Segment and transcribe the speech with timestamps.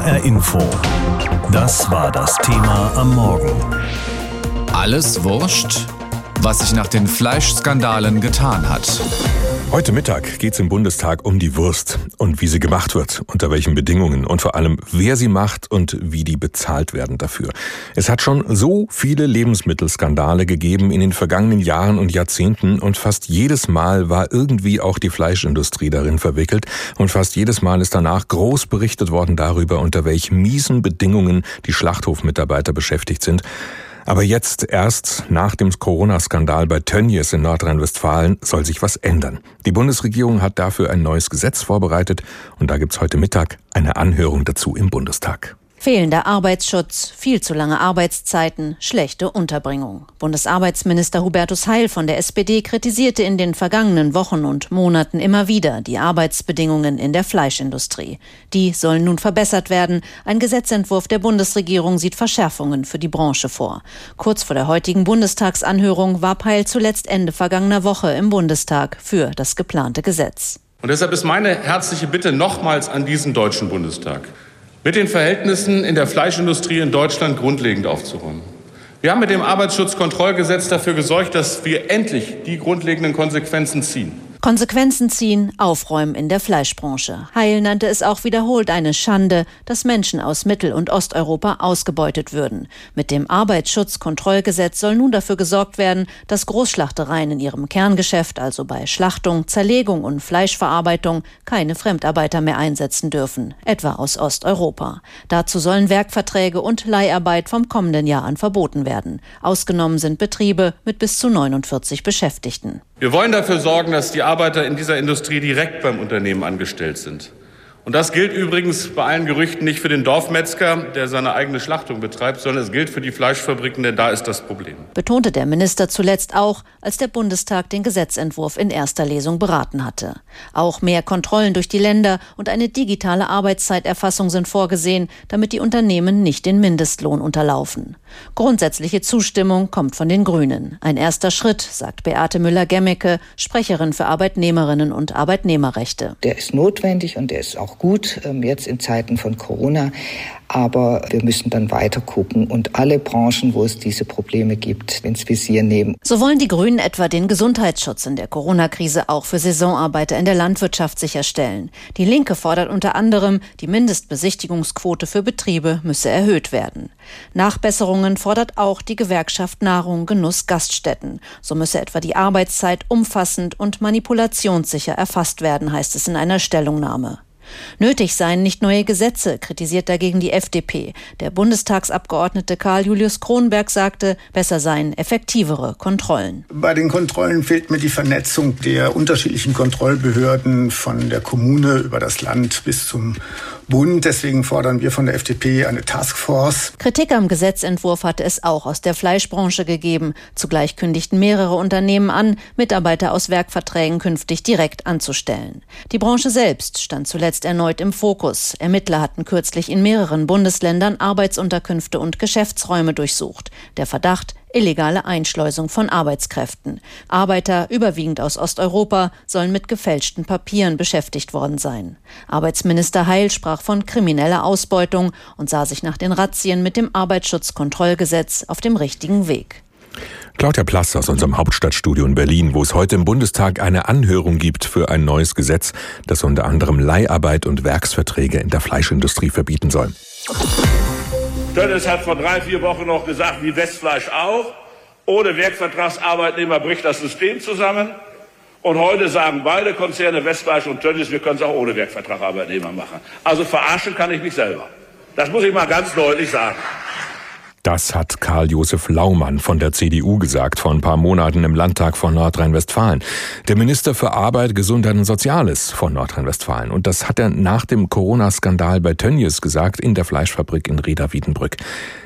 [0.00, 0.58] HR Info.
[1.52, 3.52] Das war das Thema am Morgen.
[4.72, 5.86] Alles wurscht,
[6.40, 8.98] was sich nach den Fleischskandalen getan hat.
[9.72, 13.52] Heute Mittag geht es im Bundestag um die Wurst und wie sie gemacht wird, unter
[13.52, 17.50] welchen Bedingungen und vor allem, wer sie macht und wie die bezahlt werden dafür.
[17.94, 23.28] Es hat schon so viele Lebensmittelskandale gegeben in den vergangenen Jahren und Jahrzehnten und fast
[23.28, 26.66] jedes Mal war irgendwie auch die Fleischindustrie darin verwickelt
[26.98, 31.72] und fast jedes Mal ist danach groß berichtet worden darüber, unter welchen miesen Bedingungen die
[31.72, 33.42] Schlachthofmitarbeiter beschäftigt sind.
[34.06, 39.40] Aber jetzt erst nach dem Corona-Skandal bei Tönnies in Nordrhein-Westfalen soll sich was ändern.
[39.66, 42.22] Die Bundesregierung hat dafür ein neues Gesetz vorbereitet
[42.58, 45.56] und da gibt's heute Mittag eine Anhörung dazu im Bundestag.
[45.82, 50.04] Fehlender Arbeitsschutz, viel zu lange Arbeitszeiten, schlechte Unterbringung.
[50.18, 55.80] Bundesarbeitsminister Hubertus Heil von der SPD kritisierte in den vergangenen Wochen und Monaten immer wieder
[55.80, 58.18] die Arbeitsbedingungen in der Fleischindustrie.
[58.52, 60.02] Die sollen nun verbessert werden.
[60.26, 63.82] Ein Gesetzentwurf der Bundesregierung sieht Verschärfungen für die Branche vor.
[64.18, 69.56] Kurz vor der heutigen Bundestagsanhörung war Heil zuletzt Ende vergangener Woche im Bundestag für das
[69.56, 70.60] geplante Gesetz.
[70.82, 74.28] Und deshalb ist meine herzliche Bitte nochmals an diesen Deutschen Bundestag
[74.82, 78.42] mit den Verhältnissen in der Fleischindustrie in Deutschland grundlegend aufzuräumen.
[79.02, 84.29] Wir haben mit dem Arbeitsschutzkontrollgesetz dafür gesorgt, dass wir endlich die grundlegenden Konsequenzen ziehen.
[84.40, 87.28] Konsequenzen ziehen, aufräumen in der Fleischbranche.
[87.34, 92.66] Heil nannte es auch wiederholt eine Schande, dass Menschen aus Mittel- und Osteuropa ausgebeutet würden.
[92.94, 98.86] Mit dem Arbeitsschutzkontrollgesetz soll nun dafür gesorgt werden, dass Großschlachtereien in ihrem Kerngeschäft, also bei
[98.86, 105.02] Schlachtung, Zerlegung und Fleischverarbeitung, keine Fremdarbeiter mehr einsetzen dürfen, etwa aus Osteuropa.
[105.28, 109.20] Dazu sollen Werkverträge und Leiharbeit vom kommenden Jahr an verboten werden.
[109.42, 112.80] Ausgenommen sind Betriebe mit bis zu 49 Beschäftigten.
[113.00, 117.32] Wir wollen dafür sorgen, dass die Arbeiter in dieser Industrie direkt beim Unternehmen angestellt sind.
[117.84, 122.00] Und das gilt übrigens bei allen Gerüchten nicht für den Dorfmetzger, der seine eigene Schlachtung
[122.00, 124.76] betreibt, sondern es gilt für die Fleischfabriken, denn da ist das Problem.
[124.94, 130.20] Betonte der Minister zuletzt auch, als der Bundestag den Gesetzentwurf in erster Lesung beraten hatte.
[130.52, 136.22] Auch mehr Kontrollen durch die Länder und eine digitale Arbeitszeiterfassung sind vorgesehen, damit die Unternehmen
[136.22, 137.96] nicht den Mindestlohn unterlaufen.
[138.34, 140.76] Grundsätzliche Zustimmung kommt von den Grünen.
[140.80, 146.16] Ein erster Schritt, sagt Beate Müller-Gemmecke, Sprecherin für Arbeitnehmerinnen und Arbeitnehmerrechte.
[146.22, 149.92] Der ist notwendig und der ist auch gut, ähm, jetzt in Zeiten von Corona.
[150.52, 155.28] Aber wir müssen dann weiter gucken und alle Branchen, wo es diese Probleme gibt, ins
[155.28, 155.94] Visier nehmen.
[156.02, 160.34] So wollen die Grünen etwa den Gesundheitsschutz in der Corona-Krise auch für Saisonarbeiter in der
[160.34, 161.70] Landwirtschaft sicherstellen.
[161.96, 166.90] Die Linke fordert unter anderem, die Mindestbesichtigungsquote für Betriebe müsse erhöht werden.
[167.32, 171.20] Nachbesserungen fordert auch die Gewerkschaft Nahrung, Genuss, Gaststätten.
[171.40, 177.20] So müsse etwa die Arbeitszeit umfassend und manipulationssicher erfasst werden, heißt es in einer Stellungnahme.
[177.78, 180.92] Nötig seien nicht neue Gesetze, kritisiert dagegen die FDP.
[181.20, 186.44] Der Bundestagsabgeordnete Karl Julius Kronberg sagte, besser seien effektivere Kontrollen.
[186.52, 192.20] Bei den Kontrollen fehlt mir die Vernetzung der unterschiedlichen Kontrollbehörden von der Kommune über das
[192.22, 193.16] Land bis zum
[193.70, 194.04] Bund.
[194.04, 196.74] Deswegen fordern wir von der FDP eine Taskforce.
[196.76, 200.12] Kritik am Gesetzentwurf hatte es auch aus der Fleischbranche gegeben.
[200.34, 205.62] Zugleich kündigten mehrere Unternehmen an, Mitarbeiter aus Werkverträgen künftig direkt anzustellen.
[205.92, 208.54] Die Branche selbst stand zuletzt erneut im Fokus.
[208.58, 213.50] Ermittler hatten kürzlich in mehreren Bundesländern Arbeitsunterkünfte und Geschäftsräume durchsucht.
[213.78, 216.80] Der Verdacht, illegale Einschleusung von Arbeitskräften.
[217.08, 221.96] Arbeiter, überwiegend aus Osteuropa, sollen mit gefälschten Papieren beschäftigt worden sein.
[222.28, 228.44] Arbeitsminister Heil sprach von krimineller Ausbeutung und sah sich nach den Razzien mit dem Arbeitsschutzkontrollgesetz
[228.48, 229.62] auf dem richtigen Weg.
[230.36, 234.64] Claudia Plass aus unserem Hauptstadtstudio in Berlin, wo es heute im Bundestag eine Anhörung gibt
[234.64, 235.72] für ein neues Gesetz,
[236.06, 239.92] das unter anderem Leiharbeit und Werksverträge in der Fleischindustrie verbieten soll.
[241.54, 244.52] Tönnes hat vor drei, vier Wochen noch gesagt, wie Westfleisch auch,
[245.04, 247.90] ohne Werkvertragsarbeitnehmer bricht das System zusammen.
[248.62, 253.00] Und heute sagen beide Konzerne, Westfleisch und Tönnies, wir können es auch ohne Werkvertragarbeitnehmer machen.
[253.24, 254.68] Also verarschen kann ich mich selber.
[255.16, 256.56] Das muss ich mal ganz deutlich sagen.
[257.62, 262.14] Das hat Karl-Josef Laumann von der CDU gesagt vor ein paar Monaten im Landtag von
[262.14, 263.04] Nordrhein-Westfalen.
[263.48, 266.70] Der Minister für Arbeit, Gesundheit und Soziales von Nordrhein-Westfalen.
[266.70, 271.58] Und das hat er nach dem Corona-Skandal bei Tönnies gesagt in der Fleischfabrik in Reda-Wiedenbrück.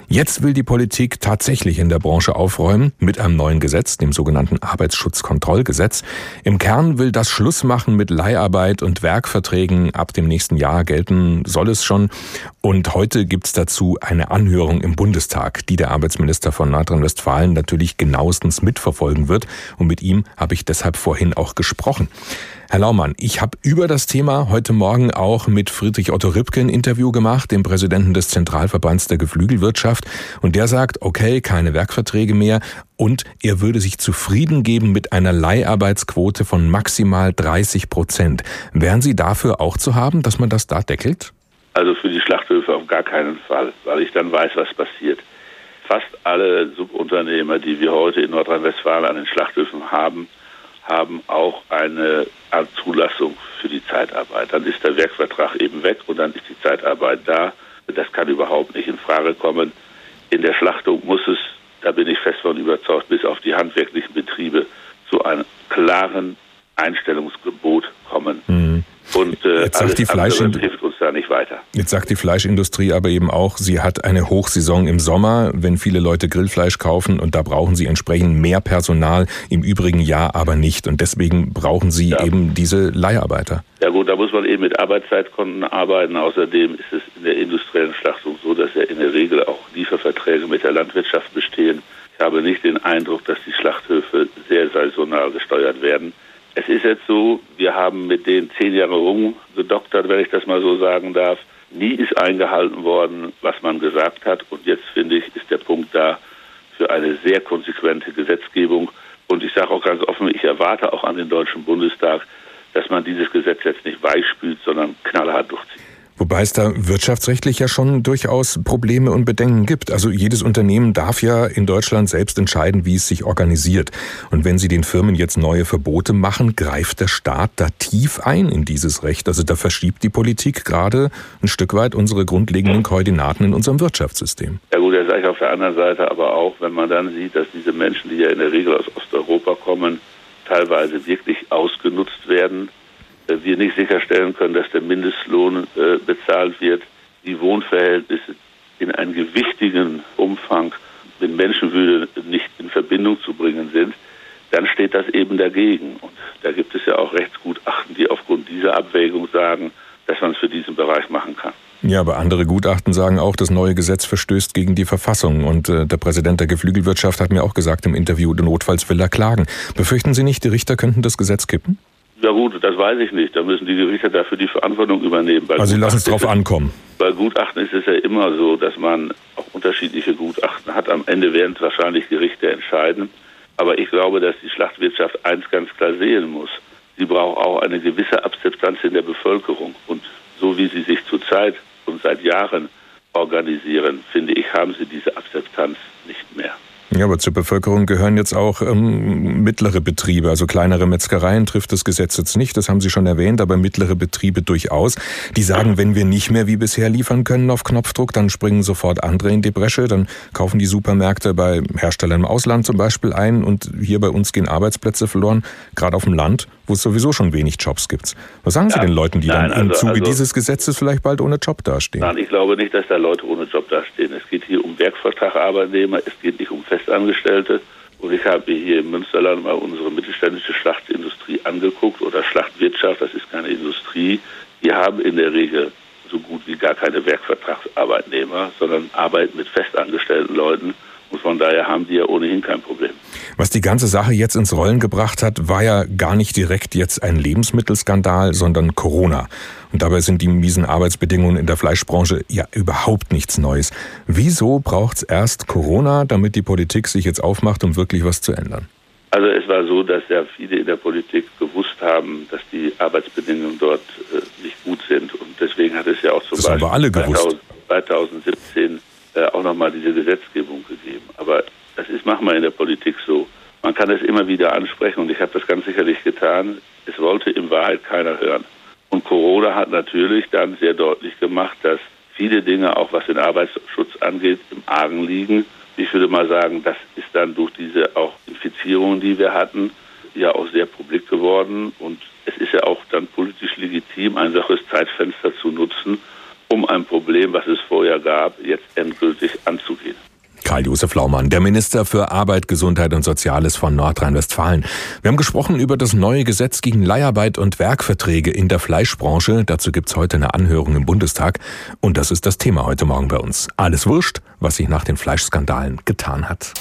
[0.08, 4.58] Jetzt will die Politik tatsächlich in der Branche aufräumen mit einem neuen Gesetz, dem sogenannten
[4.58, 6.02] Arbeitsschutzkontrollgesetz.
[6.42, 9.94] Im Kern will das Schluss machen mit Leiharbeit und Werkverträgen.
[9.94, 12.10] Ab dem nächsten Jahr gelten soll es schon.
[12.64, 18.62] Und heute gibt's dazu eine Anhörung im Bundestag, die der Arbeitsminister von Nordrhein-Westfalen natürlich genauestens
[18.62, 19.46] mitverfolgen wird.
[19.76, 22.08] Und mit ihm habe ich deshalb vorhin auch gesprochen.
[22.70, 26.70] Herr Laumann, ich habe über das Thema heute Morgen auch mit Friedrich Otto Ripke ein
[26.70, 30.06] Interview gemacht, dem Präsidenten des Zentralverbands der Geflügelwirtschaft.
[30.40, 32.60] Und der sagt, okay, keine Werkverträge mehr.
[32.96, 38.42] Und er würde sich zufrieden geben mit einer Leiharbeitsquote von maximal 30 Prozent.
[38.72, 41.34] Wären Sie dafür auch zu haben, dass man das da deckelt?
[41.74, 45.18] Also für die Schlachthöfe auf gar keinen Fall, weil ich dann weiß, was passiert.
[45.86, 50.28] Fast alle Subunternehmer, die wir heute in Nordrhein-Westfalen an den Schlachthöfen haben,
[50.84, 54.52] haben auch eine Art Zulassung für die Zeitarbeit.
[54.52, 57.52] Dann ist der Werkvertrag eben weg und dann ist die Zeitarbeit da.
[57.88, 59.72] Das kann überhaupt nicht in Frage kommen.
[60.30, 61.38] In der Schlachtung muss es,
[61.82, 64.66] da bin ich fest von überzeugt, bis auf die handwerklichen Betriebe
[65.10, 66.36] zu einem klaren
[66.76, 68.42] Einstellungsgebot kommen.
[68.46, 68.84] Mhm.
[69.12, 71.58] Und äh, Jetzt sagt die Fleischindustrie hilft uns da nicht weiter.
[71.74, 76.00] Jetzt sagt die Fleischindustrie aber eben auch, sie hat eine Hochsaison im Sommer, wenn viele
[76.00, 80.86] Leute Grillfleisch kaufen und da brauchen sie entsprechend mehr Personal, im übrigen Jahr aber nicht.
[80.86, 82.24] Und deswegen brauchen sie ja.
[82.24, 83.62] eben diese Leiharbeiter.
[83.80, 86.16] Ja gut, da muss man eben mit Arbeitszeitkonten arbeiten.
[86.16, 90.46] Außerdem ist es in der industriellen Schlachtung so, dass ja in der Regel auch Lieferverträge
[90.46, 91.82] mit der Landwirtschaft bestehen.
[92.16, 96.12] Ich habe nicht den Eindruck, dass die Schlachthöfe sehr saisonal gesteuert werden.
[96.56, 100.60] Es ist jetzt so, wir haben mit den zehn Jahre rumgedoktert, wenn ich das mal
[100.60, 101.38] so sagen darf.
[101.70, 104.44] Nie ist eingehalten worden, was man gesagt hat.
[104.50, 106.18] Und jetzt finde ich, ist der Punkt da
[106.76, 108.90] für eine sehr konsequente Gesetzgebung.
[109.26, 112.26] Und ich sage auch ganz offen, ich erwarte auch an den Deutschen Bundestag,
[112.72, 115.83] dass man dieses Gesetz jetzt nicht weichspült, sondern knallhart durchzieht.
[116.16, 119.90] Wobei es da wirtschaftsrechtlich ja schon durchaus Probleme und Bedenken gibt.
[119.90, 123.90] Also jedes Unternehmen darf ja in Deutschland selbst entscheiden, wie es sich organisiert.
[124.30, 128.48] Und wenn Sie den Firmen jetzt neue Verbote machen, greift der Staat da tief ein
[128.48, 129.26] in dieses Recht.
[129.26, 131.10] Also da verschiebt die Politik gerade
[131.42, 134.60] ein Stück weit unsere grundlegenden Koordinaten in unserem Wirtschaftssystem.
[134.72, 137.34] Ja gut, das sage ich auf der anderen Seite aber auch, wenn man dann sieht,
[137.34, 140.00] dass diese Menschen, die ja in der Regel aus Osteuropa kommen,
[140.46, 142.68] teilweise wirklich ausgenutzt werden
[143.26, 146.82] wir nicht sicherstellen können, dass der Mindestlohn äh, bezahlt wird,
[147.24, 148.34] die Wohnverhältnisse
[148.78, 150.72] in einem gewichtigen Umfang
[151.20, 153.94] mit Menschenwürde nicht in Verbindung zu bringen sind,
[154.50, 155.96] dann steht das eben dagegen.
[156.00, 156.12] Und
[156.42, 159.70] da gibt es ja auch Rechtsgutachten, die aufgrund dieser Abwägung sagen,
[160.06, 161.52] dass man es für diesen Bereich machen kann.
[161.82, 165.44] Ja, aber andere Gutachten sagen auch, das neue Gesetz verstößt gegen die Verfassung.
[165.44, 169.08] Und äh, der Präsident der Geflügelwirtschaft hat mir auch gesagt im Interview, notfalls will er
[169.08, 169.46] klagen.
[169.76, 171.78] Befürchten Sie nicht, die Richter könnten das Gesetz kippen?
[172.20, 173.34] Ja gut, das weiß ich nicht.
[173.34, 175.46] Da müssen die Gerichte dafür die Verantwortung übernehmen.
[175.46, 176.72] Bei also Sie lassen es drauf ankommen.
[176.98, 180.88] Bei Gutachten ist es ja immer so, dass man auch unterschiedliche Gutachten hat.
[180.88, 183.10] Am Ende werden es wahrscheinlich Gerichte entscheiden.
[183.56, 186.50] Aber ich glaube, dass die Schlachtwirtschaft eins ganz klar sehen muss.
[186.96, 189.74] Sie braucht auch eine gewisse Akzeptanz in der Bevölkerung.
[189.86, 190.02] Und
[190.40, 191.56] so wie sie sich zurzeit
[191.86, 192.68] und seit Jahren
[193.12, 195.76] organisieren, finde ich, haben sie diese Akzeptanz
[196.06, 196.54] nicht mehr.
[196.90, 201.84] Ja, aber zur Bevölkerung gehören jetzt auch ähm, mittlere Betriebe, also kleinere Metzgereien trifft das
[201.84, 204.94] Gesetz jetzt nicht, das haben Sie schon erwähnt, aber mittlere Betriebe durchaus.
[205.36, 209.02] Die sagen, wenn wir nicht mehr wie bisher liefern können auf Knopfdruck, dann springen sofort
[209.02, 213.44] andere in die Bresche, dann kaufen die Supermärkte bei Herstellern im Ausland zum Beispiel ein
[213.44, 215.42] und hier bei uns gehen Arbeitsplätze verloren,
[215.74, 218.14] gerade auf dem Land, wo es sowieso schon wenig Jobs gibt.
[218.42, 221.02] Was sagen Sie den Leuten, die Nein, dann im also, Zuge also, dieses Gesetzes vielleicht
[221.02, 222.02] bald ohne Job dastehen?
[222.02, 224.12] Nein, ich glaube nicht, dass da Leute ohne Job dastehen.
[224.12, 227.60] Es geht hier um Werkvertragarbeitnehmer, es geht nicht um Fest Festangestellte.
[227.98, 233.30] Und ich habe hier im Münsterland mal unsere mittelständische Schlachtindustrie angeguckt oder Schlachtwirtschaft, das ist
[233.30, 234.20] keine Industrie.
[234.62, 235.72] Die haben in der Regel
[236.10, 240.74] so gut wie gar keine Werkvertragsarbeitnehmer, sondern arbeiten mit festangestellten Leuten.
[241.14, 242.90] Und von daher haben die ja ohnehin kein Problem.
[243.36, 247.04] Was die ganze Sache jetzt ins Rollen gebracht hat, war ja gar nicht direkt jetzt
[247.04, 249.28] ein Lebensmittelskandal, sondern Corona.
[249.72, 253.70] Und dabei sind die miesen Arbeitsbedingungen in der Fleischbranche ja überhaupt nichts Neues.
[254.08, 258.32] Wieso braucht es erst Corona, damit die Politik sich jetzt aufmacht, um wirklich was zu
[258.32, 258.66] ändern?
[259.12, 263.56] Also es war so, dass ja viele in der Politik gewusst haben, dass die Arbeitsbedingungen
[263.60, 265.14] dort äh, nicht gut sind.
[265.14, 267.36] Und deswegen hat es ja auch zum das Beispiel alle gewusst.
[267.68, 268.80] 2017
[269.14, 271.08] äh, auch nochmal diese Gesetzgebung gegeben.
[271.16, 271.44] Aber
[271.76, 273.26] das ist manchmal in der Politik so.
[273.62, 276.58] Man kann es immer wieder ansprechen und ich habe das ganz sicherlich getan.
[276.86, 278.44] Es wollte in Wahrheit keiner hören.
[278.90, 281.80] Und Corona hat natürlich dann sehr deutlich gemacht, dass
[282.14, 285.46] viele Dinge, auch was den Arbeitsschutz angeht, im Argen liegen.
[285.76, 289.70] Ich würde mal sagen, das ist dann durch diese auch Infizierungen, die wir hatten,
[290.14, 291.72] ja auch sehr publik geworden.
[291.78, 296.00] Und es ist ja auch dann politisch legitim, ein solches Zeitfenster zu nutzen,
[296.54, 299.96] um ein Problem, was es vorher gab, jetzt endgültig anzugehen.
[300.44, 304.64] Karl-Josef Laumann, der Minister für Arbeit, Gesundheit und Soziales von Nordrhein-Westfalen.
[305.02, 309.44] Wir haben gesprochen über das neue Gesetz gegen Leiharbeit und Werkverträge in der Fleischbranche.
[309.44, 311.40] Dazu gibt's heute eine Anhörung im Bundestag.
[311.80, 313.48] Und das ist das Thema heute Morgen bei uns.
[313.56, 316.52] Alles wurscht, was sich nach den Fleischskandalen getan hat.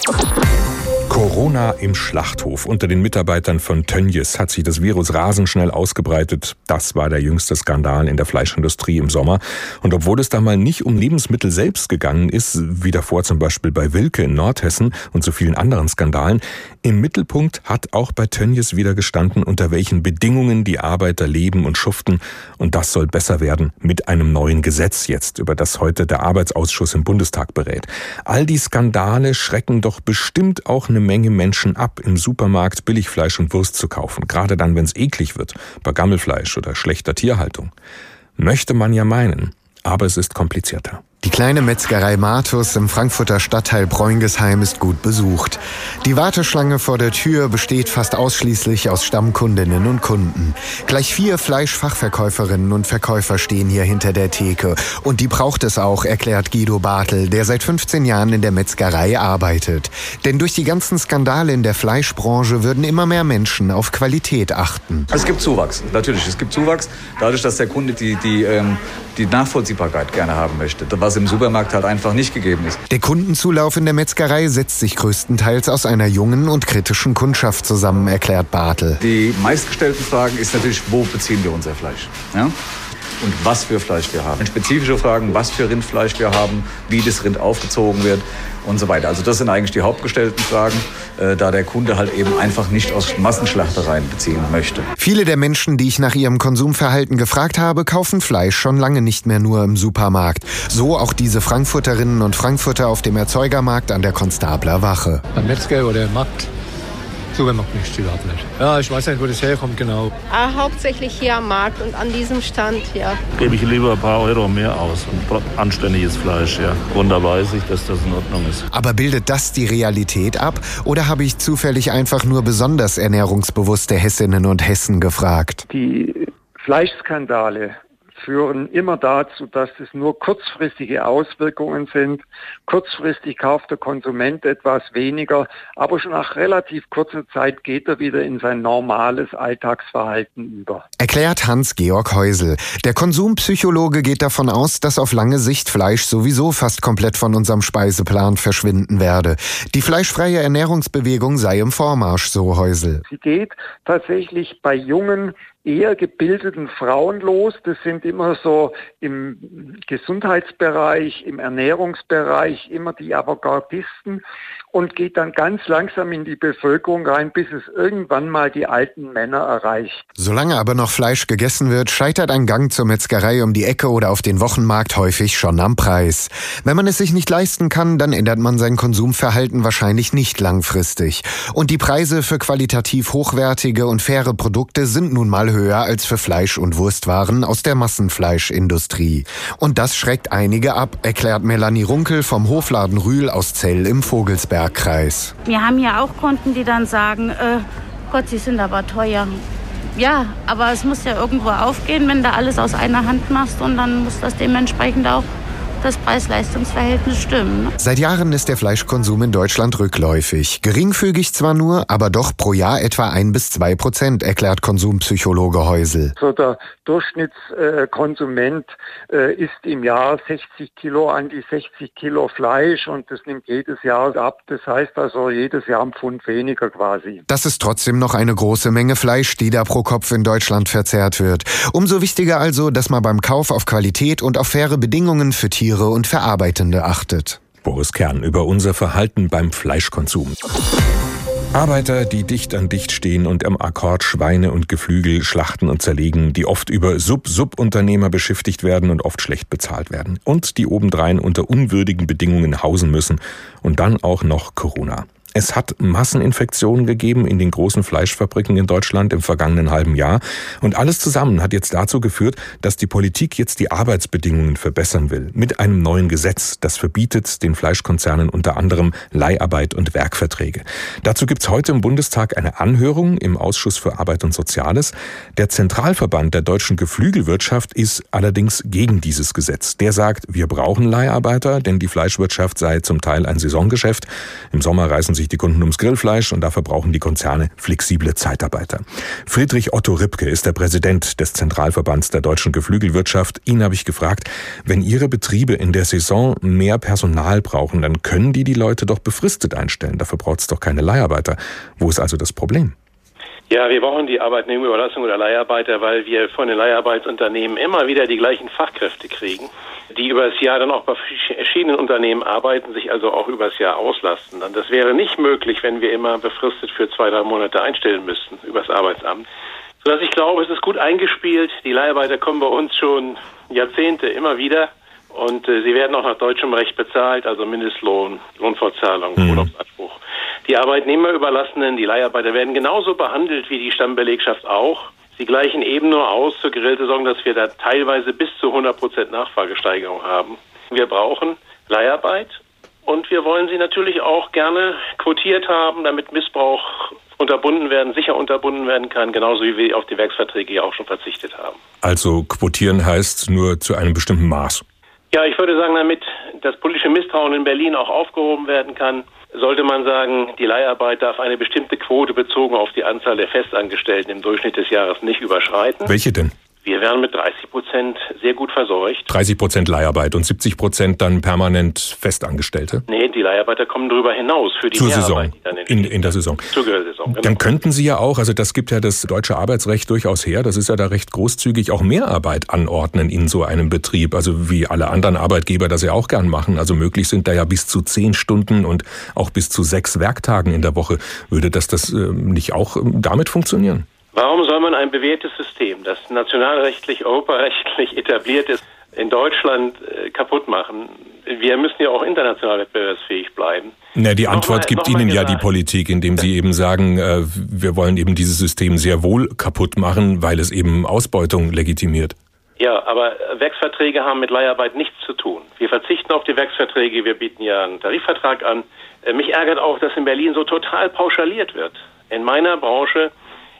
[1.09, 2.65] Corona im Schlachthof.
[2.65, 6.55] Unter den Mitarbeitern von Tönjes hat sich das Virus rasend schnell ausgebreitet.
[6.67, 9.39] Das war der jüngste Skandal in der Fleischindustrie im Sommer.
[9.81, 13.71] Und obwohl es da mal nicht um Lebensmittel selbst gegangen ist, wie davor zum Beispiel
[13.71, 16.41] bei Wilke in Nordhessen und so vielen anderen Skandalen,
[16.81, 21.77] im Mittelpunkt hat auch bei Tönjes wieder gestanden, unter welchen Bedingungen die Arbeiter leben und
[21.77, 22.19] schuften.
[22.57, 26.93] Und das soll besser werden mit einem neuen Gesetz jetzt, über das heute der Arbeitsausschuss
[26.93, 27.87] im Bundestag berät.
[28.25, 33.53] All die Skandale schrecken doch bestimmt auch eine Menge Menschen ab, im Supermarkt Billigfleisch und
[33.53, 37.71] Wurst zu kaufen, gerade dann, wenn es eklig wird, bei Gammelfleisch oder schlechter Tierhaltung.
[38.37, 41.03] Möchte man ja meinen, aber es ist komplizierter.
[41.23, 45.57] Die kleine Metzgerei Martus im Frankfurter Stadtteil Bräungesheim ist gut besucht.
[46.05, 50.53] Die Warteschlange vor der Tür besteht fast ausschließlich aus Stammkundinnen und Kunden.
[50.85, 54.75] Gleich vier Fleischfachverkäuferinnen und Verkäufer stehen hier hinter der Theke.
[55.03, 59.17] Und die braucht es auch, erklärt Guido Bartel, der seit 15 Jahren in der Metzgerei
[59.17, 59.91] arbeitet.
[60.25, 65.07] Denn durch die ganzen Skandale in der Fleischbranche würden immer mehr Menschen auf Qualität achten.
[65.13, 66.27] Es gibt Zuwachs, natürlich.
[66.27, 66.89] Es gibt Zuwachs,
[67.21, 68.77] dadurch, dass der Kunde die, die, ähm,
[69.17, 70.85] die Nachvollziehbarkeit gerne haben möchte.
[71.13, 72.79] Was im Supermarkt halt einfach nicht gegeben ist.
[72.89, 78.07] Der Kundenzulauf in der Metzgerei setzt sich größtenteils aus einer jungen und kritischen Kundschaft zusammen,
[78.07, 78.97] erklärt Bartel.
[79.03, 82.09] Die meistgestellten Fragen ist natürlich, wo beziehen wir unser Fleisch?
[82.33, 82.49] Ja?
[83.23, 84.45] Und was für Fleisch wir haben.
[84.45, 88.21] Spezifische Fragen, was für Rindfleisch wir haben, wie das Rind aufgezogen wird
[88.65, 89.07] und so weiter.
[89.07, 90.75] Also das sind eigentlich die hauptgestellten Fragen,
[91.17, 94.81] äh, da der Kunde halt eben einfach nicht aus Massenschlachtereien beziehen möchte.
[94.97, 99.25] Viele der Menschen, die ich nach ihrem Konsumverhalten gefragt habe, kaufen Fleisch schon lange nicht
[99.25, 100.43] mehr nur im Supermarkt.
[100.69, 105.21] So auch diese Frankfurterinnen und Frankfurter auf dem Erzeugermarkt an der Konstabler Wache.
[105.35, 106.47] Beim Metzger oder im Markt
[107.35, 108.45] Supermarkt nicht, überhaupt nicht.
[108.59, 110.11] Ja, ich weiß nicht, wo das herkommt genau.
[110.31, 113.13] Ah, hauptsächlich hier am Markt und an diesem Stand, ja.
[113.39, 116.75] Gebe ich lieber ein paar Euro mehr aus und anständiges Fleisch, ja.
[116.93, 118.65] Und da weiß ich, dass das in Ordnung ist.
[118.71, 120.59] Aber bildet das die Realität ab?
[120.85, 125.67] Oder habe ich zufällig einfach nur besonders ernährungsbewusste Hessinnen und Hessen gefragt?
[125.73, 126.27] Die
[126.63, 127.75] Fleischskandale
[128.23, 132.21] führen immer dazu, dass es nur kurzfristige Auswirkungen sind.
[132.65, 138.23] Kurzfristig kauft der Konsument etwas weniger, aber schon nach relativ kurzer Zeit geht er wieder
[138.23, 140.85] in sein normales Alltagsverhalten über.
[140.97, 142.57] Erklärt Hans-Georg Häusel.
[142.85, 147.61] Der Konsumpsychologe geht davon aus, dass auf lange Sicht Fleisch sowieso fast komplett von unserem
[147.61, 149.35] Speiseplan verschwinden werde.
[149.75, 153.01] Die fleischfreie Ernährungsbewegung sei im Vormarsch, so Häusel.
[153.09, 153.53] Sie geht
[153.85, 157.53] tatsächlich bei jungen eher gebildeten Frauen los.
[157.63, 164.23] Das sind immer so im Gesundheitsbereich, im Ernährungsbereich immer die Avantgardisten
[164.73, 169.13] und geht dann ganz langsam in die Bevölkerung rein, bis es irgendwann mal die alten
[169.13, 170.03] Männer erreicht.
[170.15, 174.09] Solange aber noch Fleisch gegessen wird, scheitert ein Gang zur Metzgerei um die Ecke oder
[174.09, 176.29] auf den Wochenmarkt häufig schon am Preis.
[176.63, 181.21] Wenn man es sich nicht leisten kann, dann ändert man sein Konsumverhalten wahrscheinlich nicht langfristig.
[181.53, 186.17] Und die Preise für qualitativ hochwertige und faire Produkte sind nun mal höher als für
[186.17, 189.25] Fleisch- und Wurstwaren aus der Massenfleischindustrie.
[189.59, 194.62] Und das schreckt einige ab, erklärt Melanie Runkel vom Hofladen Rühl aus Zell im Vogelsberg.
[194.69, 195.35] Kreis.
[195.45, 197.59] Wir haben ja auch Kunden, die dann sagen, äh,
[198.11, 199.27] Gott, sie sind aber teuer.
[199.97, 203.77] Ja, aber es muss ja irgendwo aufgehen, wenn du alles aus einer Hand machst und
[203.77, 205.23] dann muss das dementsprechend auch
[205.83, 207.71] das Preis-Leistungs-Verhältnis stimmen.
[207.77, 210.61] Seit Jahren ist der Fleischkonsum in Deutschland rückläufig.
[210.61, 216.13] Geringfügig zwar nur, aber doch pro Jahr etwa ein bis zwei Prozent, erklärt Konsumpsychologe Häusel.
[216.19, 218.65] So der Durchschnittskonsument
[219.11, 223.81] äh, isst im Jahr 60 Kilo an die 60 Kilo Fleisch und das nimmt jedes
[223.83, 224.39] Jahr ab.
[224.47, 227.23] Das heißt also jedes Jahr ein Pfund weniger quasi.
[227.27, 231.19] Das ist trotzdem noch eine große Menge Fleisch, die da pro Kopf in Deutschland verzehrt
[231.19, 231.43] wird.
[231.73, 235.72] Umso wichtiger also, dass man beim Kauf auf Qualität und auf faire Bedingungen für Tiere
[235.73, 237.41] Tiere und Verarbeitende achtet.
[237.63, 240.35] Boris Kern über unser Verhalten beim Fleischkonsum.
[241.51, 246.31] Arbeiter, die dicht an dicht stehen und am Akkord Schweine und Geflügel schlachten und zerlegen,
[246.31, 251.49] die oft über Sub-Sub-Unternehmer beschäftigt werden und oft schlecht bezahlt werden und die obendrein unter
[251.49, 253.19] unwürdigen Bedingungen hausen müssen
[253.63, 255.07] und dann auch noch Corona.
[255.33, 260.19] Es hat Masseninfektionen gegeben in den großen Fleischfabriken in Deutschland im vergangenen halben Jahr.
[260.61, 265.31] Und alles zusammen hat jetzt dazu geführt, dass die Politik jetzt die Arbeitsbedingungen verbessern will.
[265.33, 270.61] Mit einem neuen Gesetz, das verbietet den Fleischkonzernen unter anderem Leiharbeit und Werkverträge.
[271.01, 274.91] Dazu gibt's heute im Bundestag eine Anhörung im Ausschuss für Arbeit und Soziales.
[275.37, 279.77] Der Zentralverband der deutschen Geflügelwirtschaft ist allerdings gegen dieses Gesetz.
[279.77, 284.05] Der sagt, wir brauchen Leiharbeiter, denn die Fleischwirtschaft sei zum Teil ein Saisongeschäft.
[284.51, 288.81] Im Sommer reißen sich die Kunden ums Grillfleisch und dafür brauchen die Konzerne flexible Zeitarbeiter.
[289.25, 293.41] Friedrich Otto Ripke ist der Präsident des Zentralverbands der deutschen Geflügelwirtschaft.
[293.45, 294.29] Ihn habe ich gefragt,
[294.65, 298.99] wenn Ihre Betriebe in der Saison mehr Personal brauchen, dann können die die Leute doch
[298.99, 299.97] befristet einstellen.
[299.97, 301.37] Dafür braucht es doch keine Leiharbeiter.
[301.77, 302.73] Wo ist also das Problem?
[303.49, 308.17] Ja, wir brauchen die Arbeitnehmerüberlassung oder Leiharbeiter, weil wir von den Leiharbeitsunternehmen immer wieder die
[308.17, 309.49] gleichen Fachkräfte kriegen,
[309.97, 310.95] die über das Jahr dann auch bei
[311.35, 314.41] verschiedenen Unternehmen arbeiten, sich also auch über das Jahr auslasten.
[314.41, 318.39] Und das wäre nicht möglich, wenn wir immer befristet für zwei, drei Monate einstellen müssten
[318.43, 319.27] über das Arbeitsamt.
[319.83, 321.51] Sodass ich glaube, es ist gut eingespielt.
[321.63, 323.17] Die Leiharbeiter kommen bei uns schon
[323.49, 324.69] Jahrzehnte immer wieder.
[325.09, 329.29] Und äh, sie werden auch nach deutschem Recht bezahlt, also Mindestlohn, Lohnfortzahlung, mhm.
[329.29, 329.91] Urlaubsanspruch.
[330.47, 334.89] Die Arbeitnehmerüberlassenen, die Leiharbeiter werden genauso behandelt wie die Stammbelegschaft auch.
[335.17, 339.11] Sie gleichen eben nur aus zur Grillsaison, dass wir da teilweise bis zu 100 Prozent
[339.11, 340.37] Nachfragesteigerung haben.
[340.69, 341.37] Wir brauchen
[341.69, 342.29] Leiharbeit
[342.85, 348.67] und wir wollen sie natürlich auch gerne quotiert haben, damit Missbrauch unterbunden werden, sicher unterbunden
[348.67, 351.57] werden kann, genauso wie wir auf die Werksverträge ja auch schon verzichtet haben.
[351.81, 354.65] Also quotieren heißt nur zu einem bestimmten Maß.
[355.13, 356.01] Ja, ich würde sagen, damit
[356.41, 359.03] das politische Misstrauen in Berlin auch aufgehoben werden kann,
[359.39, 364.11] sollte man sagen, die Leiharbeit darf eine bestimmte Quote bezogen auf die Anzahl der Festangestellten
[364.11, 365.87] im Durchschnitt des Jahres nicht überschreiten.
[365.89, 366.31] Welche denn?
[366.63, 369.03] Wir wären mit 30 Prozent sehr gut verseucht.
[369.07, 372.83] 30 Prozent Leiharbeit und 70 Prozent dann permanent Festangestellte?
[372.87, 375.33] Nee, die Leiharbeiter kommen darüber hinaus für die Zur Saison.
[375.67, 376.37] In, in, der Saison.
[376.53, 377.07] Zur Saison.
[377.07, 377.21] Genau.
[377.21, 380.55] Dann könnten Sie ja auch, also das gibt ja das deutsche Arbeitsrecht durchaus her, das
[380.55, 384.15] ist ja da recht großzügig, auch Mehrarbeit anordnen in so einem Betrieb.
[384.15, 386.57] Also wie alle anderen Arbeitgeber das ja auch gern machen.
[386.57, 388.83] Also möglich sind da ja bis zu zehn Stunden und
[389.15, 390.97] auch bis zu sechs Werktagen in der Woche.
[391.29, 393.85] Würde das das äh, nicht auch ähm, damit funktionieren?
[394.13, 398.63] Warum soll man ein bewährtes System, das nationalrechtlich, europarechtlich etabliert ist,
[398.95, 400.89] in Deutschland äh, kaputt machen?
[401.25, 403.71] Wir müssen ja auch international wettbewerbsfähig bleiben.
[403.95, 407.75] Na, die Antwort mal, gibt Ihnen ja die Politik, indem Sie eben sagen, äh, wir
[407.75, 412.15] wollen eben dieses System sehr wohl kaputt machen, weil es eben Ausbeutung legitimiert.
[412.59, 415.41] Ja, aber Werksverträge haben mit Leiharbeit nichts zu tun.
[415.57, 418.63] Wir verzichten auf die Werksverträge, wir bieten ja einen Tarifvertrag an.
[419.01, 421.73] Äh, mich ärgert auch, dass in Berlin so total pauschaliert wird.
[422.09, 423.11] In meiner Branche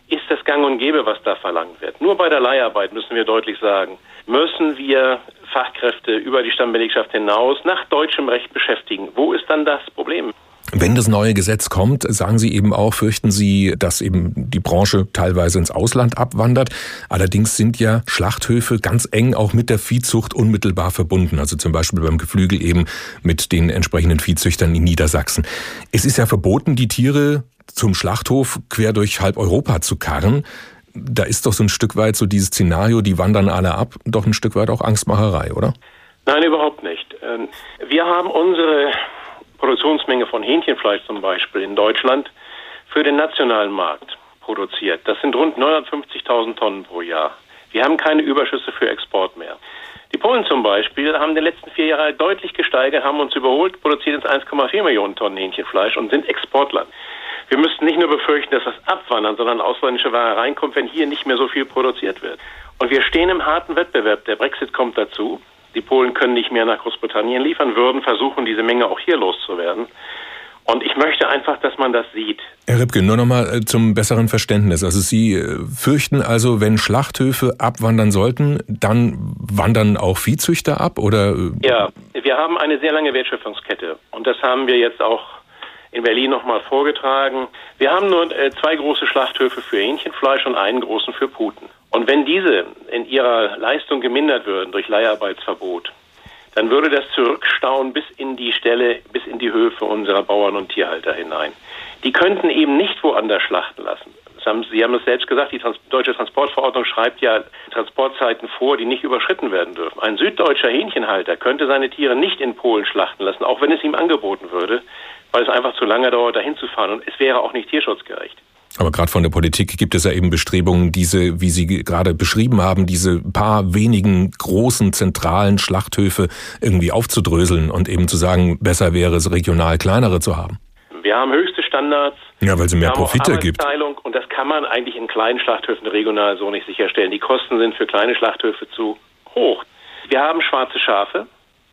[0.10, 2.00] ist das gang und gäbe, was da verlangt wird.
[2.02, 5.20] Nur bei der Leiharbeit müssen wir deutlich sagen, müssen wir
[5.52, 9.10] Fachkräfte über die Stammbelegschaft hinaus nach deutschem Recht beschäftigen.
[9.16, 10.34] Wo ist dann das Problem?
[10.76, 15.08] Wenn das neue Gesetz kommt, sagen Sie eben auch, fürchten Sie, dass eben die Branche
[15.14, 16.70] teilweise ins Ausland abwandert.
[17.10, 21.38] Allerdings sind ja Schlachthöfe ganz eng auch mit der Viehzucht unmittelbar verbunden.
[21.38, 22.86] Also zum Beispiel beim Geflügel eben
[23.22, 25.46] mit den entsprechenden Viehzüchtern in Niedersachsen.
[25.92, 30.46] Es ist ja verboten, die Tiere zum Schlachthof quer durch halb Europa zu karren.
[30.94, 34.26] Da ist doch so ein Stück weit so dieses Szenario, die wandern alle ab, doch
[34.26, 35.74] ein Stück weit auch Angstmacherei, oder?
[36.26, 37.16] Nein, überhaupt nicht.
[37.22, 37.50] Ähm,
[37.88, 38.92] wir haben unsere
[39.58, 42.30] Produktionsmenge von Hähnchenfleisch zum Beispiel in Deutschland
[42.92, 45.02] für den nationalen Markt produziert.
[45.06, 47.32] Das sind rund 950.000 Tonnen pro Jahr.
[47.72, 49.58] Wir haben keine Überschüsse für Export mehr.
[50.14, 53.82] Die Polen zum Beispiel haben in den letzten vier Jahren deutlich gesteigert, haben uns überholt,
[53.82, 56.88] produzieren jetzt 1,4 Millionen Tonnen Hähnchenfleisch und sind Exportland.
[57.50, 61.26] Wir müssten nicht nur befürchten, dass das abwandern, sondern ausländische Ware reinkommt, wenn hier nicht
[61.26, 62.40] mehr so viel produziert wird.
[62.80, 64.26] Und wir stehen im harten Wettbewerb.
[64.26, 65.42] Der Brexit kommt dazu.
[65.76, 69.88] Die Polen können nicht mehr nach Großbritannien liefern, würden versuchen, diese Menge auch hier loszuwerden.
[70.66, 72.40] Und ich möchte einfach, dass man das sieht.
[72.68, 74.84] Herr Ripke, nur nochmal äh, zum besseren Verständnis.
[74.84, 81.32] Also Sie äh, fürchten also, wenn Schlachthöfe abwandern sollten, dann wandern auch Viehzüchter ab, oder?
[81.32, 81.68] Äh?
[81.68, 83.98] Ja, wir haben eine sehr lange Wertschöpfungskette.
[84.12, 85.22] Und das haben wir jetzt auch
[85.94, 87.48] in Berlin nochmal vorgetragen.
[87.78, 91.70] Wir haben nur äh, zwei große Schlachthöfe für Hähnchenfleisch und einen großen für Puten.
[91.92, 95.92] Und wenn diese in ihrer Leistung gemindert würden durch Leiharbeitsverbot,
[96.56, 100.70] dann würde das zurückstauen bis in die Stelle, bis in die Höfe unserer Bauern und
[100.70, 101.54] Tierhalter hinein.
[102.04, 104.14] Die könnten eben nicht woanders schlachten lassen.
[104.72, 109.04] Sie haben es selbst gesagt, die Trans deutsche Transportverordnung schreibt ja Transportzeiten vor, die nicht
[109.04, 110.00] überschritten werden dürfen.
[110.00, 113.96] Ein süddeutscher Hähnchenhalter könnte seine Tiere nicht in Polen schlachten lassen, auch wenn es ihm
[113.96, 114.82] angeboten würde,
[115.32, 116.92] weil es einfach zu lange dauert, dahin zu fahren.
[116.92, 118.38] Und es wäre auch nicht tierschutzgerecht.
[118.78, 122.62] Aber gerade von der Politik gibt es ja eben Bestrebungen, diese, wie Sie gerade beschrieben
[122.62, 126.28] haben, diese paar wenigen großen zentralen Schlachthöfe
[126.60, 130.58] irgendwie aufzudröseln und eben zu sagen, besser wäre es regional kleinere zu haben.
[131.04, 132.18] Wir haben höchste Standards.
[132.40, 133.64] Ja, weil sie mehr Profite gibt.
[134.04, 137.12] Und das kann man eigentlich in kleinen Schlachthöfen regional so nicht sicherstellen.
[137.12, 138.98] Die Kosten sind für kleine Schlachthöfe zu
[139.36, 139.64] hoch.
[140.10, 141.28] Wir haben schwarze Schafe,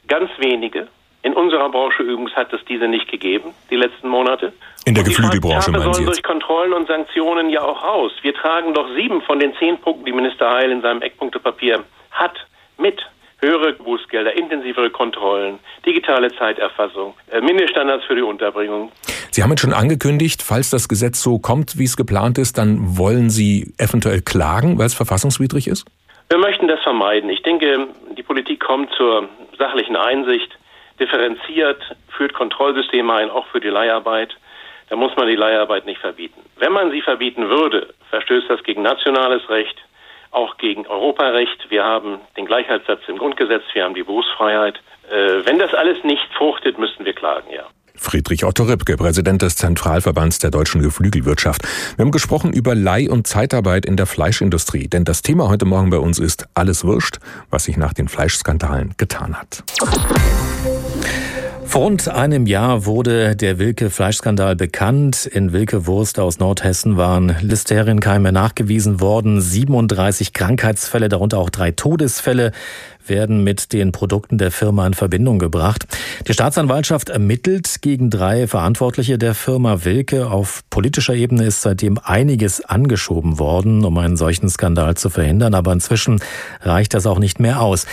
[0.08, 0.88] ganz wenige.
[1.22, 4.52] In unserer Branche übrigens hat es diese nicht gegeben, die letzten Monate.
[4.86, 6.08] In der Geflügelbranche meinen Sie jetzt?
[6.08, 8.12] durch Kontrollen und Sanktionen ja auch aus.
[8.22, 12.34] Wir tragen doch sieben von den zehn Punkten, die Minister Heil in seinem Eckpunktepapier hat,
[12.78, 13.00] mit.
[13.40, 18.92] Höhere Bußgelder, intensivere Kontrollen, digitale Zeiterfassung, äh, Mindeststandards für die Unterbringung.
[19.30, 22.98] Sie haben jetzt schon angekündigt, falls das Gesetz so kommt, wie es geplant ist, dann
[22.98, 25.86] wollen Sie eventuell klagen, weil es verfassungswidrig ist?
[26.28, 27.30] Wir möchten das vermeiden.
[27.30, 30.50] Ich denke, die Politik kommt zur sachlichen Einsicht,
[31.00, 34.36] differenziert, führt Kontrollsysteme ein, auch für die Leiharbeit.
[34.90, 36.40] Da muss man die Leiharbeit nicht verbieten.
[36.58, 39.76] Wenn man sie verbieten würde, verstößt das gegen nationales Recht,
[40.30, 41.70] auch gegen Europarecht.
[41.70, 44.80] Wir haben den Gleichheitssatz im Grundgesetz, wir haben die Berufsfreiheit.
[45.10, 47.64] Äh, wenn das alles nicht fruchtet, müssten wir klagen, ja.
[48.00, 51.62] Friedrich Otto Ripke, Präsident des Zentralverbands der deutschen Geflügelwirtschaft.
[51.96, 55.90] Wir haben gesprochen über Leih- und Zeitarbeit in der Fleischindustrie, denn das Thema heute Morgen
[55.90, 57.18] bei uns ist alles wurscht,
[57.50, 59.64] was sich nach den Fleischskandalen getan hat.
[61.70, 65.24] Vor rund einem Jahr wurde der Wilke-Fleischskandal bekannt.
[65.24, 69.40] In Wilke Wurst aus Nordhessen waren Listerienkeime nachgewiesen worden.
[69.40, 72.50] 37 Krankheitsfälle, darunter auch drei Todesfälle
[73.10, 75.86] werden mit den Produkten der Firma in Verbindung gebracht.
[76.26, 80.30] Die Staatsanwaltschaft ermittelt gegen drei Verantwortliche der Firma Wilke.
[80.30, 85.54] Auf politischer Ebene ist seitdem einiges angeschoben worden, um einen solchen Skandal zu verhindern.
[85.54, 86.20] Aber inzwischen
[86.62, 87.86] reicht das auch nicht mehr aus.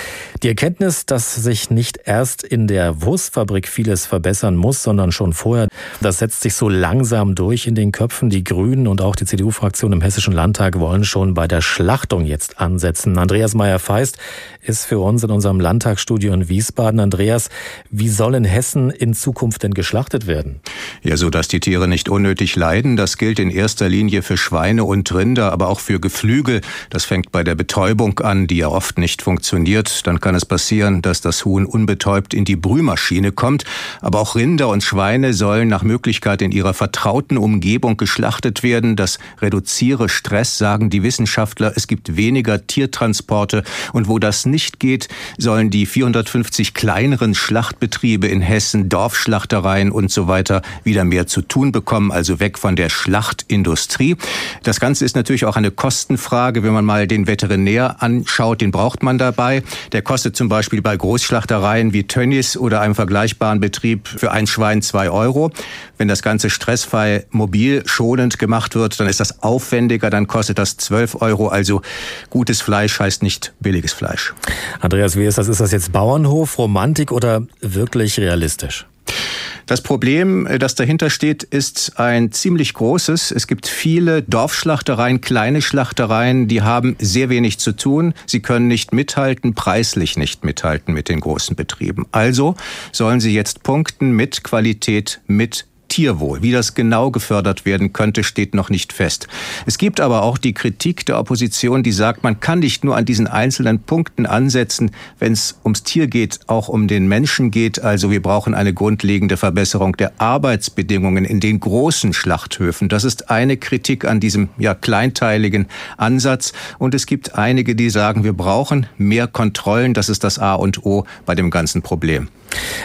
[0.44, 5.68] Die Erkenntnis, dass sich nicht erst in der Wurstfabrik vieles verbessern muss, sondern schon vorher,
[6.00, 8.30] das setzt sich so langsam durch in den Köpfen.
[8.30, 12.60] Die Grünen und auch die CDU-Fraktion im Hessischen Landtag wollen schon bei der Schlachtung jetzt
[12.60, 13.18] ansetzen.
[13.18, 14.18] Andreas Meyer-Feist
[14.62, 17.00] ist für uns in unserem Landtagsstudio in Wiesbaden.
[17.00, 17.50] Andreas,
[17.90, 20.60] wie soll in Hessen in Zukunft denn geschlachtet werden?
[21.04, 22.98] Ja, so dass die Tiere nicht unnötig leiden.
[22.98, 26.62] Das gilt in erster Linie für Schweine und Rinder, aber auch für Geflügel.
[26.90, 30.06] Das fängt bei der Betäubung an, die ja oft nicht funktioniert.
[30.08, 33.64] Dann kann es passieren, dass das Huhn unbetäubt in die Brühmaschine kommt.
[34.02, 38.96] Aber auch Rinder und Schweine sollen nach Möglichkeit in ihrer vertrauten Umgebung geschlachtet werden.
[38.96, 41.74] Das reduziere Stress, sagen die Wissenschaftler.
[41.76, 43.64] Es gibt weniger Tiertransporte.
[43.94, 44.87] Und wo das nicht geht,
[45.38, 51.72] sollen die 450 kleineren Schlachtbetriebe in Hessen, Dorfschlachtereien und so weiter wieder mehr zu tun
[51.72, 54.16] bekommen, also weg von der Schlachtindustrie.
[54.64, 56.64] Das Ganze ist natürlich auch eine Kostenfrage.
[56.64, 59.64] Wenn man mal den Veterinär anschaut, den braucht man dabei.
[59.92, 64.82] Der kostet zum Beispiel bei Großschlachtereien wie Tönnies oder einem vergleichbaren Betrieb für ein Schwein
[64.82, 65.52] zwei Euro.
[65.98, 70.78] Wenn das Ganze stressfrei mobil schonend gemacht wird, dann ist das aufwendiger, dann kostet das
[70.78, 71.48] zwölf Euro.
[71.48, 71.82] Also
[72.30, 74.34] gutes Fleisch heißt nicht billiges Fleisch.
[74.80, 75.48] Andreas, wie ist das?
[75.48, 78.86] Ist das jetzt Bauernhof, Romantik oder wirklich realistisch?
[79.68, 83.32] Das Problem, äh, das dahinter steht, ist ein ziemlich großes.
[83.32, 88.14] Es gibt viele Dorfschlachtereien, kleine Schlachtereien, die haben sehr wenig zu tun.
[88.26, 92.06] Sie können nicht mithalten, preislich nicht mithalten mit den großen Betrieben.
[92.12, 92.56] Also
[92.94, 96.42] sollen sie jetzt punkten mit Qualität, mit Tierwohl.
[96.42, 99.28] Wie das genau gefördert werden könnte, steht noch nicht fest.
[99.66, 103.06] Es gibt aber auch die Kritik der Opposition, die sagt, man kann nicht nur an
[103.06, 107.82] diesen einzelnen Punkten ansetzen, wenn es ums Tier geht, auch um den Menschen geht.
[107.82, 112.90] Also wir brauchen eine grundlegende Verbesserung der Arbeitsbedingungen in den großen Schlachthöfen.
[112.90, 116.54] Das ist eine Kritik an diesem ja kleinteiligen Ansatz.
[116.78, 119.94] Und es gibt einige, die sagen, wir brauchen mehr Kontrollen.
[119.94, 122.30] Das ist das A und O bei dem ganzen Problem.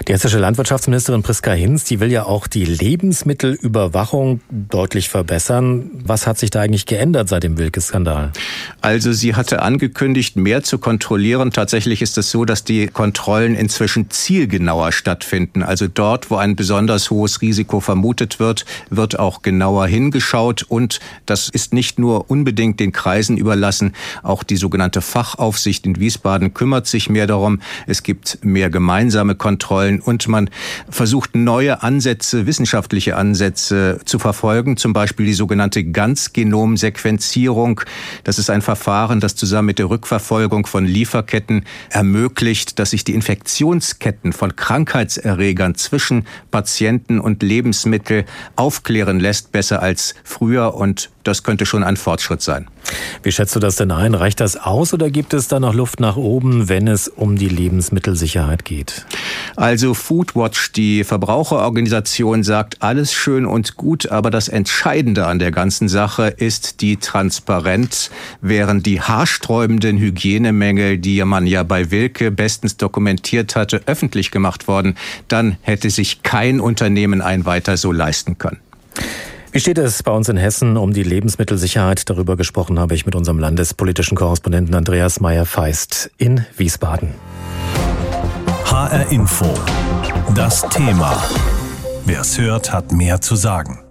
[0.09, 5.91] Die hessische Landwirtschaftsministerin Priska Hinz, die will ja auch die Lebensmittelüberwachung deutlich verbessern.
[6.05, 8.33] Was hat sich da eigentlich geändert seit dem Wilke-Skandal?
[8.81, 11.53] Also sie hatte angekündigt, mehr zu kontrollieren.
[11.53, 15.63] Tatsächlich ist es so, dass die Kontrollen inzwischen zielgenauer stattfinden.
[15.63, 20.65] Also dort, wo ein besonders hohes Risiko vermutet wird, wird auch genauer hingeschaut.
[20.69, 23.95] Und das ist nicht nur unbedingt den Kreisen überlassen.
[24.25, 27.61] Auch die sogenannte Fachaufsicht in Wiesbaden kümmert sich mehr darum.
[27.87, 30.49] Es gibt mehr gemeinsame Kontrollen Kontrollen und man
[30.89, 37.83] versucht neue Ansätze, wissenschaftliche Ansätze zu verfolgen, zum Beispiel die sogenannte Ganzgenomsequenzierung.
[38.25, 43.13] Das ist ein Verfahren, das zusammen mit der Rückverfolgung von Lieferketten ermöglicht, dass sich die
[43.13, 48.25] Infektionsketten von Krankheitserregern zwischen Patienten und Lebensmittel
[48.57, 52.69] aufklären lässt, besser als früher und das könnte schon ein Fortschritt sein.
[53.23, 54.15] Wie schätzt du das denn ein?
[54.15, 57.49] Reicht das aus oder gibt es da noch Luft nach oben, wenn es um die
[57.49, 59.07] Lebensmittelsicherheit geht?
[59.57, 65.89] Also Foodwatch, die Verbraucherorganisation, sagt alles schön und gut, aber das Entscheidende an der ganzen
[65.89, 73.57] Sache ist die Transparenz, während die haarsträubenden Hygienemängel, die man ja bei Wilke bestens dokumentiert
[73.57, 74.97] hatte, öffentlich gemacht worden,
[75.29, 78.59] dann hätte sich kein Unternehmen ein weiter so leisten können.
[79.53, 82.09] Wie steht es bei uns in Hessen um die Lebensmittelsicherheit?
[82.09, 87.11] Darüber gesprochen habe ich mit unserem landespolitischen Korrespondenten Andreas Meyer-Feist in Wiesbaden.
[88.65, 89.53] HR Info.
[90.35, 91.23] Das Thema.
[92.07, 93.82] Wer es hört, hat mehr zu sagen.